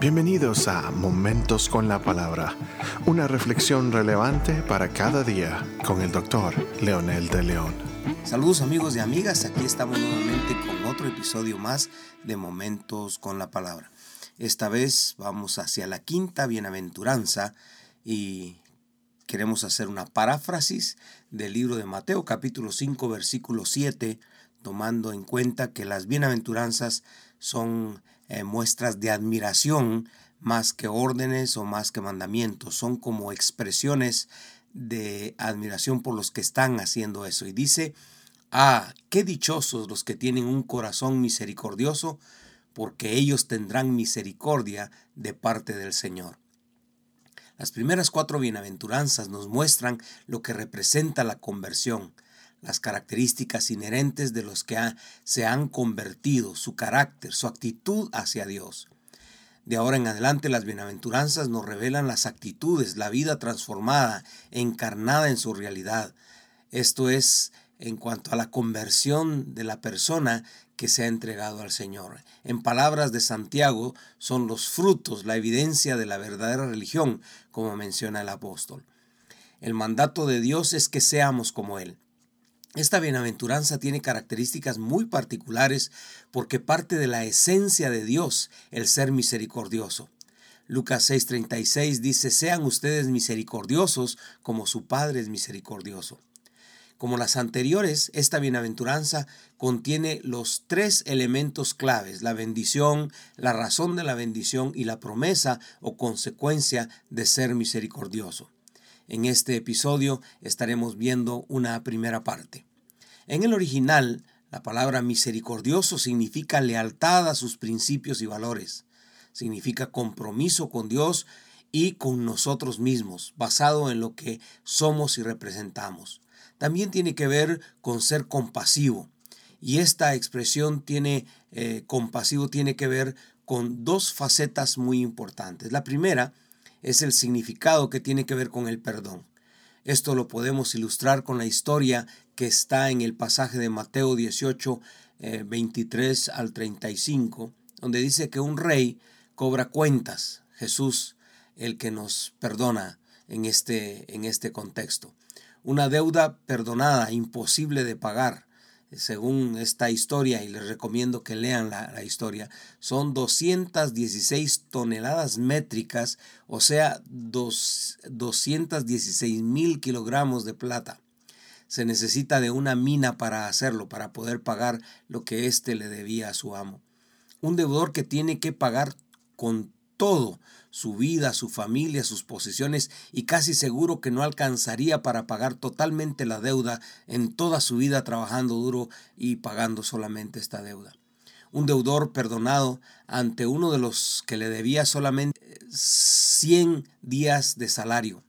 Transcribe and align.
Bienvenidos 0.00 0.66
a 0.66 0.90
Momentos 0.90 1.68
con 1.68 1.86
la 1.86 2.00
Palabra, 2.00 2.56
una 3.04 3.28
reflexión 3.28 3.92
relevante 3.92 4.62
para 4.62 4.88
cada 4.88 5.22
día 5.24 5.62
con 5.84 6.00
el 6.00 6.10
doctor 6.10 6.54
Leonel 6.80 7.28
de 7.28 7.42
León. 7.42 7.74
Saludos 8.24 8.62
amigos 8.62 8.96
y 8.96 9.00
amigas, 9.00 9.44
aquí 9.44 9.62
estamos 9.62 9.98
nuevamente 9.98 10.56
con 10.66 10.86
otro 10.86 11.06
episodio 11.06 11.58
más 11.58 11.90
de 12.24 12.38
Momentos 12.38 13.18
con 13.18 13.38
la 13.38 13.50
Palabra. 13.50 13.92
Esta 14.38 14.70
vez 14.70 15.16
vamos 15.18 15.58
hacia 15.58 15.86
la 15.86 15.98
quinta 15.98 16.46
bienaventuranza 16.46 17.52
y 18.02 18.56
queremos 19.26 19.64
hacer 19.64 19.86
una 19.86 20.06
paráfrasis 20.06 20.96
del 21.30 21.52
libro 21.52 21.76
de 21.76 21.84
Mateo 21.84 22.24
capítulo 22.24 22.72
5 22.72 23.06
versículo 23.10 23.66
7, 23.66 24.18
tomando 24.62 25.12
en 25.12 25.24
cuenta 25.24 25.72
que 25.72 25.84
las 25.84 26.06
bienaventuranzas 26.06 27.02
son 27.38 28.02
eh, 28.28 28.44
muestras 28.44 29.00
de 29.00 29.10
admiración 29.10 30.08
más 30.40 30.72
que 30.72 30.88
órdenes 30.88 31.56
o 31.56 31.64
más 31.64 31.92
que 31.92 32.00
mandamientos, 32.00 32.74
son 32.74 32.96
como 32.96 33.32
expresiones 33.32 34.28
de 34.72 35.34
admiración 35.38 36.02
por 36.02 36.14
los 36.14 36.30
que 36.30 36.40
están 36.40 36.80
haciendo 36.80 37.26
eso. 37.26 37.46
Y 37.46 37.52
dice, 37.52 37.94
ah, 38.50 38.94
qué 39.08 39.24
dichosos 39.24 39.88
los 39.88 40.04
que 40.04 40.14
tienen 40.14 40.44
un 40.44 40.62
corazón 40.62 41.20
misericordioso, 41.20 42.18
porque 42.72 43.12
ellos 43.14 43.48
tendrán 43.48 43.94
misericordia 43.94 44.90
de 45.14 45.34
parte 45.34 45.76
del 45.76 45.92
Señor. 45.92 46.38
Las 47.58 47.72
primeras 47.72 48.10
cuatro 48.10 48.38
bienaventuranzas 48.38 49.28
nos 49.28 49.48
muestran 49.48 50.00
lo 50.26 50.40
que 50.40 50.54
representa 50.54 51.24
la 51.24 51.38
conversión, 51.38 52.14
las 52.62 52.80
características 52.80 53.70
inherentes 53.70 54.32
de 54.32 54.42
los 54.42 54.64
que 54.64 54.78
se 55.24 55.46
han 55.46 55.68
convertido, 55.68 56.54
su 56.54 56.74
carácter, 56.76 57.32
su 57.32 57.46
actitud 57.46 58.08
hacia 58.12 58.46
Dios. 58.46 58.88
De 59.64 59.76
ahora 59.76 59.96
en 59.96 60.06
adelante 60.06 60.48
las 60.48 60.64
bienaventuranzas 60.64 61.48
nos 61.48 61.64
revelan 61.64 62.06
las 62.06 62.26
actitudes, 62.26 62.96
la 62.96 63.10
vida 63.10 63.38
transformada, 63.38 64.24
encarnada 64.50 65.28
en 65.28 65.36
su 65.36 65.54
realidad. 65.54 66.14
Esto 66.70 67.10
es 67.10 67.52
en 67.78 67.96
cuanto 67.96 68.32
a 68.32 68.36
la 68.36 68.50
conversión 68.50 69.54
de 69.54 69.64
la 69.64 69.80
persona 69.80 70.44
que 70.76 70.88
se 70.88 71.04
ha 71.04 71.06
entregado 71.06 71.60
al 71.62 71.70
Señor. 71.70 72.20
En 72.42 72.62
palabras 72.62 73.12
de 73.12 73.20
Santiago, 73.20 73.94
son 74.18 74.46
los 74.46 74.68
frutos, 74.68 75.24
la 75.24 75.36
evidencia 75.36 75.96
de 75.96 76.06
la 76.06 76.18
verdadera 76.18 76.66
religión, 76.66 77.20
como 77.50 77.76
menciona 77.76 78.22
el 78.22 78.28
apóstol. 78.28 78.84
El 79.60 79.74
mandato 79.74 80.26
de 80.26 80.40
Dios 80.40 80.72
es 80.72 80.88
que 80.88 81.02
seamos 81.02 81.52
como 81.52 81.78
Él. 81.78 81.98
Esta 82.76 83.00
bienaventuranza 83.00 83.78
tiene 83.78 84.00
características 84.00 84.78
muy 84.78 85.04
particulares 85.06 85.90
porque 86.30 86.60
parte 86.60 86.96
de 86.96 87.08
la 87.08 87.24
esencia 87.24 87.90
de 87.90 88.04
Dios, 88.04 88.48
el 88.70 88.86
ser 88.86 89.10
misericordioso. 89.10 90.08
Lucas 90.68 91.10
6:36 91.10 91.98
dice, 91.98 92.30
sean 92.30 92.62
ustedes 92.62 93.08
misericordiosos 93.08 94.18
como 94.42 94.66
su 94.66 94.86
Padre 94.86 95.18
es 95.18 95.28
misericordioso. 95.28 96.20
Como 96.96 97.16
las 97.16 97.36
anteriores, 97.36 98.12
esta 98.14 98.38
bienaventuranza 98.38 99.26
contiene 99.56 100.20
los 100.22 100.62
tres 100.68 101.02
elementos 101.06 101.74
claves, 101.74 102.22
la 102.22 102.34
bendición, 102.34 103.10
la 103.34 103.52
razón 103.52 103.96
de 103.96 104.04
la 104.04 104.14
bendición 104.14 104.70
y 104.76 104.84
la 104.84 105.00
promesa 105.00 105.58
o 105.80 105.96
consecuencia 105.96 106.88
de 107.08 107.26
ser 107.26 107.56
misericordioso. 107.56 108.48
En 109.10 109.24
este 109.24 109.56
episodio 109.56 110.22
estaremos 110.40 110.96
viendo 110.96 111.44
una 111.48 111.82
primera 111.82 112.22
parte. 112.22 112.64
En 113.26 113.42
el 113.42 113.52
original, 113.54 114.22
la 114.52 114.62
palabra 114.62 115.02
misericordioso 115.02 115.98
significa 115.98 116.60
lealtad 116.60 117.28
a 117.28 117.34
sus 117.34 117.58
principios 117.58 118.22
y 118.22 118.26
valores. 118.26 118.84
Significa 119.32 119.90
compromiso 119.90 120.70
con 120.70 120.88
Dios 120.88 121.26
y 121.72 121.94
con 121.94 122.24
nosotros 122.24 122.78
mismos, 122.78 123.34
basado 123.36 123.90
en 123.90 123.98
lo 123.98 124.14
que 124.14 124.40
somos 124.62 125.18
y 125.18 125.24
representamos. 125.24 126.20
También 126.56 126.92
tiene 126.92 127.16
que 127.16 127.26
ver 127.26 127.60
con 127.80 128.00
ser 128.00 128.28
compasivo. 128.28 129.10
Y 129.60 129.78
esta 129.78 130.14
expresión 130.14 130.82
tiene, 130.82 131.26
eh, 131.50 131.82
compasivo 131.88 132.48
tiene 132.48 132.76
que 132.76 132.86
ver 132.86 133.16
con 133.44 133.84
dos 133.84 134.12
facetas 134.12 134.78
muy 134.78 135.00
importantes. 135.00 135.72
La 135.72 135.82
primera 135.82 136.32
es 136.82 137.02
el 137.02 137.12
significado 137.12 137.90
que 137.90 138.00
tiene 138.00 138.26
que 138.26 138.34
ver 138.34 138.50
con 138.50 138.68
el 138.68 138.78
perdón. 138.78 139.24
Esto 139.84 140.14
lo 140.14 140.28
podemos 140.28 140.74
ilustrar 140.74 141.24
con 141.24 141.38
la 141.38 141.46
historia 141.46 142.06
que 142.34 142.46
está 142.46 142.90
en 142.90 143.00
el 143.00 143.14
pasaje 143.14 143.58
de 143.58 143.70
Mateo 143.70 144.14
18, 144.14 144.80
23 145.46 146.28
eh, 146.28 146.32
al 146.34 146.52
35, 146.52 147.52
donde 147.80 147.98
dice 147.98 148.30
que 148.30 148.40
un 148.40 148.56
rey 148.56 148.98
cobra 149.34 149.66
cuentas. 149.66 150.42
Jesús, 150.54 151.16
el 151.56 151.78
que 151.78 151.90
nos 151.90 152.34
perdona 152.38 152.98
en 153.28 153.46
este, 153.46 154.14
en 154.14 154.24
este 154.24 154.52
contexto. 154.52 155.14
Una 155.62 155.88
deuda 155.88 156.36
perdonada, 156.46 157.10
imposible 157.12 157.84
de 157.84 157.96
pagar 157.96 158.46
según 158.96 159.56
esta 159.56 159.90
historia, 159.90 160.42
y 160.42 160.48
les 160.48 160.66
recomiendo 160.66 161.22
que 161.22 161.36
lean 161.36 161.70
la, 161.70 162.02
historia, 162.02 162.50
son 162.80 163.14
216 163.14 164.64
toneladas 164.70 165.38
métricas, 165.38 166.18
o 166.46 166.60
sea, 166.60 167.00
dos, 167.06 167.98
216 168.08 169.42
mil 169.42 169.80
kilogramos 169.80 170.44
de 170.44 170.54
plata. 170.54 171.00
Se 171.68 171.84
necesita 171.84 172.40
de 172.40 172.50
una 172.50 172.74
mina 172.74 173.16
para 173.16 173.46
hacerlo, 173.46 173.88
para 173.88 174.12
poder 174.12 174.42
pagar 174.42 174.80
lo 175.06 175.24
que 175.24 175.46
éste 175.46 175.76
le 175.76 175.88
debía 175.88 176.28
a 176.28 176.34
su 176.34 176.56
amo. 176.56 176.80
Un 177.40 177.54
deudor 177.54 177.92
que 177.92 178.02
tiene 178.02 178.40
que 178.40 178.52
pagar 178.52 178.96
con 179.36 179.72
todo, 180.00 180.40
su 180.70 180.94
vida, 180.94 181.34
su 181.34 181.50
familia, 181.50 182.04
sus 182.04 182.24
posesiones 182.24 182.90
y 183.12 183.24
casi 183.24 183.52
seguro 183.52 184.00
que 184.00 184.10
no 184.10 184.22
alcanzaría 184.22 185.02
para 185.02 185.26
pagar 185.26 185.52
totalmente 185.52 186.24
la 186.24 186.40
deuda 186.40 186.80
en 187.06 187.34
toda 187.34 187.60
su 187.60 187.76
vida 187.76 188.02
trabajando 188.02 188.54
duro 188.54 188.88
y 189.14 189.36
pagando 189.36 189.82
solamente 189.82 190.40
esta 190.40 190.62
deuda. 190.62 190.94
Un 191.52 191.66
deudor 191.66 192.14
perdonado 192.14 192.80
ante 193.08 193.44
uno 193.44 193.70
de 193.70 193.76
los 193.76 194.24
que 194.26 194.38
le 194.38 194.48
debía 194.48 194.86
solamente 194.86 195.58
100 195.70 196.88
días 197.02 197.58
de 197.58 197.68
salario. 197.68 198.24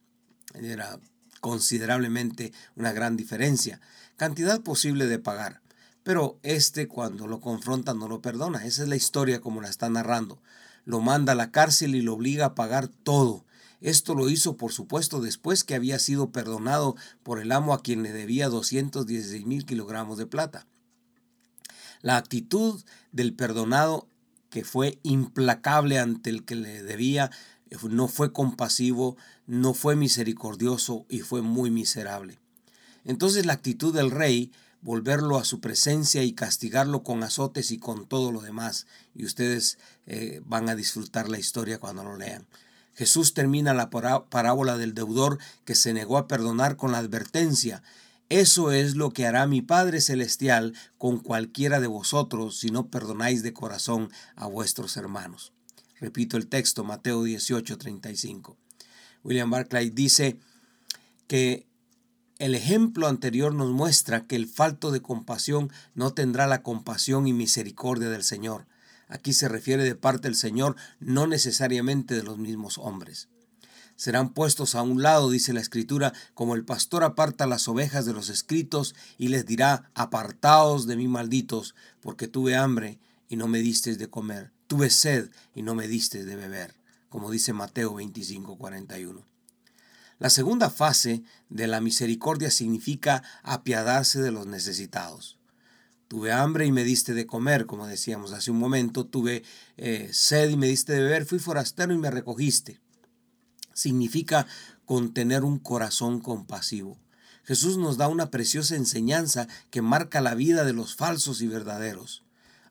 Era 0.53 0.99
considerablemente 1.39 2.51
una 2.75 2.91
gran 2.91 3.15
diferencia, 3.15 3.79
cantidad 4.17 4.59
posible 4.59 5.05
de 5.07 5.19
pagar. 5.19 5.61
Pero 6.03 6.37
este 6.43 6.89
cuando 6.89 7.27
lo 7.27 7.39
confronta 7.39 7.93
no 7.93 8.09
lo 8.09 8.21
perdona. 8.21 8.65
Esa 8.65 8.83
es 8.83 8.89
la 8.89 8.97
historia 8.97 9.39
como 9.39 9.61
la 9.61 9.69
está 9.69 9.89
narrando 9.89 10.41
lo 10.85 11.01
manda 11.01 11.33
a 11.33 11.35
la 11.35 11.51
cárcel 11.51 11.95
y 11.95 12.01
lo 12.01 12.13
obliga 12.13 12.45
a 12.47 12.55
pagar 12.55 12.87
todo. 12.87 13.45
Esto 13.81 14.13
lo 14.13 14.29
hizo, 14.29 14.57
por 14.57 14.71
supuesto, 14.71 15.21
después 15.21 15.63
que 15.63 15.75
había 15.75 15.97
sido 15.97 16.31
perdonado 16.31 16.95
por 17.23 17.39
el 17.39 17.51
amo 17.51 17.73
a 17.73 17.81
quien 17.81 18.03
le 18.03 18.11
debía 18.11 18.47
216 18.47 19.45
mil 19.45 19.65
kilogramos 19.65 20.17
de 20.17 20.27
plata. 20.27 20.67
La 22.01 22.17
actitud 22.17 22.81
del 23.11 23.33
perdonado, 23.33 24.07
que 24.49 24.63
fue 24.63 24.99
implacable 25.03 25.99
ante 25.99 26.29
el 26.29 26.43
que 26.45 26.55
le 26.55 26.83
debía, 26.83 27.31
no 27.89 28.07
fue 28.07 28.33
compasivo, 28.33 29.17
no 29.47 29.73
fue 29.73 29.95
misericordioso 29.95 31.05
y 31.09 31.19
fue 31.19 31.41
muy 31.41 31.71
miserable. 31.71 32.39
Entonces 33.03 33.45
la 33.45 33.53
actitud 33.53 33.93
del 33.93 34.11
rey 34.11 34.51
volverlo 34.81 35.37
a 35.37 35.45
su 35.45 35.59
presencia 35.59 36.23
y 36.23 36.33
castigarlo 36.33 37.03
con 37.03 37.23
azotes 37.23 37.71
y 37.71 37.77
con 37.77 38.07
todo 38.07 38.31
lo 38.31 38.41
demás. 38.41 38.87
Y 39.15 39.25
ustedes 39.25 39.77
eh, 40.07 40.41
van 40.45 40.69
a 40.69 40.75
disfrutar 40.75 41.29
la 41.29 41.39
historia 41.39 41.79
cuando 41.79 42.03
lo 42.03 42.17
lean. 42.17 42.47
Jesús 42.93 43.33
termina 43.33 43.73
la 43.73 43.89
parábola 43.89 44.77
del 44.77 44.93
deudor 44.93 45.39
que 45.65 45.75
se 45.75 45.93
negó 45.93 46.17
a 46.17 46.27
perdonar 46.27 46.75
con 46.75 46.91
la 46.91 46.97
advertencia. 46.97 47.83
Eso 48.29 48.71
es 48.71 48.95
lo 48.95 49.11
que 49.11 49.25
hará 49.25 49.47
mi 49.47 49.61
Padre 49.61 50.01
Celestial 50.01 50.73
con 50.97 51.19
cualquiera 51.19 51.79
de 51.79 51.87
vosotros 51.87 52.59
si 52.59 52.69
no 52.69 52.87
perdonáis 52.87 53.43
de 53.43 53.53
corazón 53.53 54.09
a 54.35 54.45
vuestros 54.45 54.97
hermanos. 54.97 55.53
Repito 55.99 56.37
el 56.37 56.47
texto, 56.47 56.83
Mateo 56.83 57.23
18, 57.23 57.77
35. 57.77 58.57
William 59.23 59.49
Barclay 59.49 59.89
dice 59.89 60.37
que 61.27 61.67
el 62.41 62.55
ejemplo 62.55 63.05
anterior 63.05 63.53
nos 63.53 63.69
muestra 63.69 64.25
que 64.25 64.35
el 64.35 64.47
falto 64.47 64.89
de 64.89 65.03
compasión 65.03 65.71
no 65.93 66.15
tendrá 66.15 66.47
la 66.47 66.63
compasión 66.63 67.27
y 67.27 67.33
misericordia 67.33 68.09
del 68.09 68.23
Señor. 68.23 68.65
Aquí 69.07 69.31
se 69.33 69.47
refiere 69.47 69.83
de 69.83 69.93
parte 69.93 70.27
del 70.27 70.35
Señor, 70.35 70.75
no 70.99 71.27
necesariamente 71.27 72.15
de 72.15 72.23
los 72.23 72.39
mismos 72.39 72.79
hombres. 72.79 73.29
Serán 73.95 74.33
puestos 74.33 74.73
a 74.73 74.81
un 74.81 75.03
lado, 75.03 75.29
dice 75.29 75.53
la 75.53 75.61
Escritura, 75.61 76.13
como 76.33 76.55
el 76.55 76.65
pastor 76.65 77.03
aparta 77.03 77.45
las 77.45 77.67
ovejas 77.67 78.07
de 78.07 78.13
los 78.13 78.29
escritos 78.29 78.95
y 79.19 79.27
les 79.27 79.45
dirá, 79.45 79.91
apartaos 79.93 80.87
de 80.87 80.95
mí 80.95 81.07
malditos, 81.07 81.75
porque 82.01 82.27
tuve 82.27 82.55
hambre 82.55 82.97
y 83.29 83.35
no 83.35 83.47
me 83.47 83.59
disteis 83.59 83.99
de 83.99 84.09
comer, 84.09 84.51
tuve 84.65 84.89
sed 84.89 85.29
y 85.53 85.61
no 85.61 85.75
me 85.75 85.87
disteis 85.87 86.25
de 86.25 86.35
beber, 86.35 86.73
como 87.07 87.29
dice 87.29 87.53
Mateo 87.53 87.93
25, 87.93 88.57
41. 88.57 89.30
La 90.21 90.29
segunda 90.29 90.69
fase 90.69 91.23
de 91.49 91.65
la 91.65 91.81
misericordia 91.81 92.51
significa 92.51 93.23
apiadarse 93.41 94.21
de 94.21 94.31
los 94.31 94.45
necesitados. 94.45 95.39
Tuve 96.07 96.31
hambre 96.31 96.67
y 96.67 96.71
me 96.71 96.83
diste 96.83 97.15
de 97.15 97.25
comer, 97.25 97.65
como 97.65 97.87
decíamos 97.87 98.31
hace 98.31 98.51
un 98.51 98.59
momento. 98.59 99.07
Tuve 99.07 99.41
eh, 99.77 100.09
sed 100.13 100.51
y 100.51 100.57
me 100.57 100.67
diste 100.67 100.93
de 100.93 101.01
beber. 101.01 101.25
Fui 101.25 101.39
forastero 101.39 101.91
y 101.91 101.97
me 101.97 102.11
recogiste. 102.11 102.79
Significa 103.73 104.45
contener 104.85 105.43
un 105.43 105.57
corazón 105.57 106.19
compasivo. 106.19 106.99
Jesús 107.43 107.79
nos 107.79 107.97
da 107.97 108.07
una 108.07 108.29
preciosa 108.29 108.75
enseñanza 108.75 109.47
que 109.71 109.81
marca 109.81 110.21
la 110.21 110.35
vida 110.35 110.65
de 110.65 110.73
los 110.73 110.95
falsos 110.95 111.41
y 111.41 111.47
verdaderos. 111.47 112.21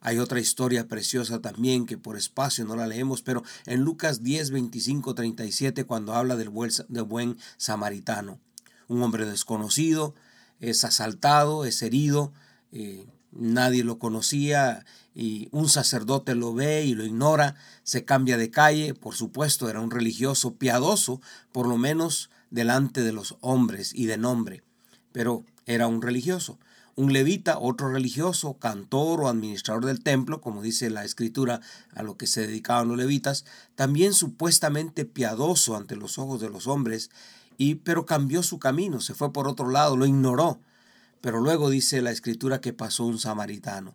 Hay 0.00 0.18
otra 0.18 0.40
historia 0.40 0.88
preciosa 0.88 1.40
también 1.40 1.84
que 1.84 1.98
por 1.98 2.16
espacio 2.16 2.64
no 2.64 2.74
la 2.74 2.86
leemos, 2.86 3.20
pero 3.22 3.42
en 3.66 3.80
Lucas 3.80 4.22
10, 4.22 4.50
25, 4.50 5.14
37, 5.14 5.84
cuando 5.84 6.14
habla 6.14 6.36
del 6.36 6.48
buen, 6.48 7.36
samaritano. 7.58 8.40
Un 8.88 9.02
hombre 9.02 9.26
desconocido 9.26 10.14
es 10.58 10.84
asaltado, 10.84 11.64
es 11.64 11.82
herido, 11.82 12.32
eh, 12.72 13.06
nadie 13.32 13.84
lo 13.84 13.98
conocía 13.98 14.84
y 15.14 15.48
un 15.52 15.68
sacerdote 15.68 16.34
lo 16.34 16.54
ve 16.54 16.84
y 16.84 16.94
lo 16.94 17.04
ignora, 17.04 17.56
se 17.82 18.04
cambia 18.04 18.38
de 18.38 18.50
calle, 18.50 18.94
por 18.94 19.14
supuesto 19.14 19.68
era 19.68 19.80
un 19.80 19.90
religioso 19.90 20.54
piadoso, 20.54 21.20
por 21.52 21.66
lo 21.66 21.76
menos 21.76 22.30
delante 22.50 23.02
de 23.02 23.12
los 23.12 23.36
hombres 23.40 23.92
y 23.94 24.06
de 24.06 24.16
nombre, 24.16 24.62
pero 25.12 25.44
era 25.66 25.86
un 25.86 26.00
religioso. 26.00 26.58
Un 26.96 27.12
levita, 27.12 27.58
otro 27.58 27.90
religioso, 27.90 28.54
cantor 28.54 29.22
o 29.22 29.28
administrador 29.28 29.86
del 29.86 30.02
templo, 30.02 30.40
como 30.40 30.62
dice 30.62 30.90
la 30.90 31.04
escritura 31.04 31.60
a 31.94 32.02
lo 32.02 32.16
que 32.16 32.26
se 32.26 32.46
dedicaban 32.46 32.88
los 32.88 32.96
levitas, 32.96 33.44
también 33.74 34.12
supuestamente 34.12 35.04
piadoso 35.04 35.76
ante 35.76 35.96
los 35.96 36.18
ojos 36.18 36.40
de 36.40 36.50
los 36.50 36.66
hombres, 36.66 37.10
y 37.58 37.76
pero 37.76 38.06
cambió 38.06 38.42
su 38.42 38.58
camino, 38.58 39.00
se 39.00 39.14
fue 39.14 39.32
por 39.32 39.48
otro 39.48 39.70
lado, 39.70 39.96
lo 39.96 40.06
ignoró 40.06 40.60
pero 41.20 41.40
luego 41.40 41.70
dice 41.70 42.02
la 42.02 42.10
escritura 42.10 42.60
que 42.60 42.72
pasó 42.72 43.04
un 43.04 43.18
samaritano. 43.18 43.94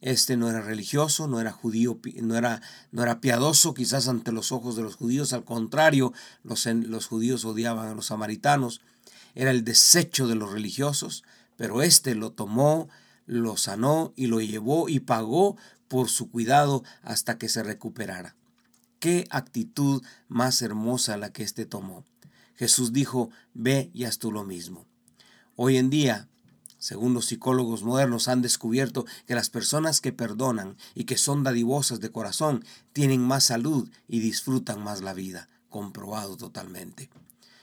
Este 0.00 0.36
no 0.36 0.50
era 0.50 0.60
religioso, 0.60 1.28
no 1.28 1.40
era 1.40 1.50
judío, 1.50 1.98
no 2.20 2.36
era, 2.36 2.60
no 2.92 3.02
era 3.02 3.20
piadoso 3.20 3.72
quizás 3.72 4.08
ante 4.08 4.32
los 4.32 4.52
ojos 4.52 4.76
de 4.76 4.82
los 4.82 4.96
judíos, 4.96 5.32
al 5.32 5.44
contrario, 5.44 6.12
los, 6.42 6.66
los 6.66 7.06
judíos 7.06 7.44
odiaban 7.44 7.88
a 7.88 7.94
los 7.94 8.06
samaritanos. 8.06 8.82
Era 9.34 9.50
el 9.50 9.64
desecho 9.64 10.26
de 10.26 10.34
los 10.34 10.52
religiosos, 10.52 11.24
pero 11.56 11.82
este 11.82 12.14
lo 12.14 12.32
tomó, 12.32 12.88
lo 13.26 13.56
sanó 13.56 14.12
y 14.16 14.26
lo 14.26 14.40
llevó 14.40 14.88
y 14.88 15.00
pagó 15.00 15.56
por 15.88 16.08
su 16.08 16.30
cuidado 16.30 16.82
hasta 17.02 17.38
que 17.38 17.48
se 17.48 17.62
recuperara. 17.62 18.36
Qué 18.98 19.26
actitud 19.30 20.02
más 20.28 20.62
hermosa 20.62 21.16
la 21.16 21.32
que 21.32 21.42
éste 21.42 21.66
tomó. 21.66 22.04
Jesús 22.54 22.92
dijo, 22.92 23.30
ve 23.52 23.90
y 23.92 24.04
haz 24.04 24.18
tú 24.18 24.32
lo 24.32 24.44
mismo. 24.44 24.86
Hoy 25.56 25.76
en 25.76 25.90
día 25.90 26.28
según 26.84 27.14
los 27.14 27.24
psicólogos 27.24 27.82
modernos 27.82 28.28
han 28.28 28.42
descubierto 28.42 29.06
que 29.26 29.34
las 29.34 29.48
personas 29.48 30.02
que 30.02 30.12
perdonan 30.12 30.76
y 30.94 31.04
que 31.04 31.16
son 31.16 31.42
dadivosas 31.42 31.98
de 31.98 32.10
corazón 32.10 32.62
tienen 32.92 33.22
más 33.22 33.44
salud 33.44 33.88
y 34.06 34.20
disfrutan 34.20 34.84
más 34.84 35.00
la 35.00 35.14
vida, 35.14 35.48
comprobado 35.70 36.36
totalmente. 36.36 37.08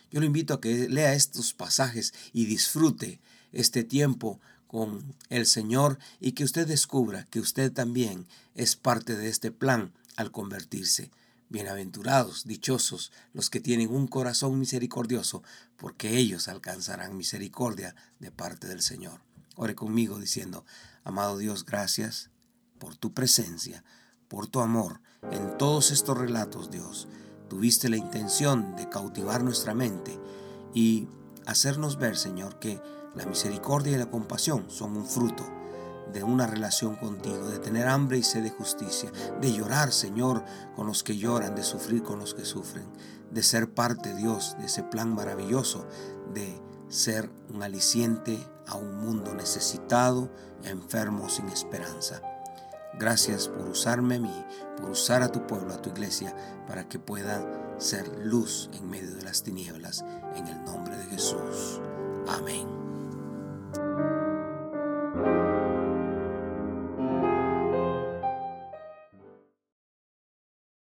Yo 0.09 0.21
lo 0.21 0.25
invito 0.25 0.55
a 0.55 0.59
que 0.59 0.89
lea 0.89 1.13
estos 1.13 1.53
pasajes 1.53 2.15
y 2.33 2.45
disfrute 2.45 3.19
este 3.51 3.83
tiempo 3.83 4.39
con 4.68 5.15
el 5.30 5.45
Señor 5.45 6.00
y 6.19 6.31
que 6.31 6.45
usted 6.45 6.68
descubra 6.68 7.25
que 7.25 7.39
usted 7.39 7.71
también 7.74 8.25
es 8.56 8.75
parte 8.75 9.18
de 9.18 9.27
este 9.27 9.51
plan 9.51 9.92
al 10.15 10.31
convertirse. 10.31 11.12
Bienaventurados, 11.50 12.45
dichosos 12.45 13.12
los 13.33 13.50
que 13.50 13.59
tienen 13.59 13.94
un 13.94 14.07
corazón 14.07 14.57
misericordioso, 14.57 15.44
porque 15.75 16.18
ellos 16.18 16.48
alcanzarán 16.48 17.18
misericordia 17.18 17.95
de 18.19 18.31
parte 18.31 18.68
del 18.68 18.81
Señor. 18.81 19.19
Ore 19.57 19.75
conmigo 19.75 20.18
diciendo, 20.18 20.65
amado 21.04 21.38
Dios, 21.38 21.65
gracias 21.65 22.30
por 22.80 22.95
tu 22.95 23.13
presencia, 23.13 23.83
por 24.30 24.47
tu 24.47 24.62
amor. 24.62 25.01
En 25.31 25.57
todos 25.57 25.92
estos 25.92 26.18
relatos, 26.18 26.71
Dios, 26.71 27.09
tuviste 27.50 27.89
la 27.89 27.97
intención 27.97 28.77
de 28.77 28.88
cautivar 28.88 29.44
nuestra 29.44 29.74
mente 29.74 30.18
y 30.74 31.09
hacernos 31.45 31.97
ver, 31.97 32.15
Señor, 32.15 32.59
que 32.59 32.80
la 33.15 33.25
misericordia 33.25 33.93
y 33.93 33.99
la 33.99 34.09
compasión 34.09 34.65
son 34.69 34.97
un 34.97 35.05
fruto 35.05 35.43
de 36.13 36.23
una 36.23 36.47
relación 36.47 36.95
contigo, 36.95 37.47
de 37.47 37.59
tener 37.59 37.87
hambre 37.87 38.17
y 38.17 38.23
sed 38.23 38.43
de 38.43 38.49
justicia, 38.49 39.11
de 39.39 39.53
llorar, 39.53 39.91
Señor, 39.91 40.43
con 40.75 40.87
los 40.87 41.03
que 41.03 41.17
lloran, 41.17 41.55
de 41.55 41.63
sufrir 41.63 42.03
con 42.03 42.19
los 42.19 42.33
que 42.33 42.45
sufren, 42.45 42.85
de 43.31 43.43
ser 43.43 43.73
parte, 43.73 44.13
Dios, 44.15 44.55
de 44.59 44.65
ese 44.65 44.83
plan 44.83 45.13
maravilloso, 45.15 45.87
de 46.33 46.61
ser 46.89 47.29
un 47.53 47.63
aliciente 47.63 48.37
a 48.67 48.75
un 48.75 48.97
mundo 48.97 49.33
necesitado, 49.33 50.29
enfermo, 50.63 51.29
sin 51.29 51.47
esperanza. 51.49 52.21
Gracias 52.99 53.47
por 53.47 53.69
usarme 53.69 54.15
a 54.15 54.19
mí, 54.19 54.45
por 54.77 54.89
usar 54.89 55.23
a 55.23 55.31
tu 55.31 55.47
pueblo, 55.47 55.73
a 55.73 55.81
tu 55.81 55.89
iglesia, 55.89 56.35
para 56.67 56.89
que 56.89 56.99
pueda 56.99 57.77
ser 57.79 58.07
luz 58.19 58.69
en 58.73 58.89
medio 58.89 59.15
de 59.15 59.23
las 59.23 59.43
tinieblas, 59.43 60.03
en 60.35 60.47
el 60.47 60.63
nombre 60.65 60.97
de 60.97 61.05
Jesús. 61.05 61.79
Amén. 62.27 62.81
thank 63.73 64.00
you 64.00 64.20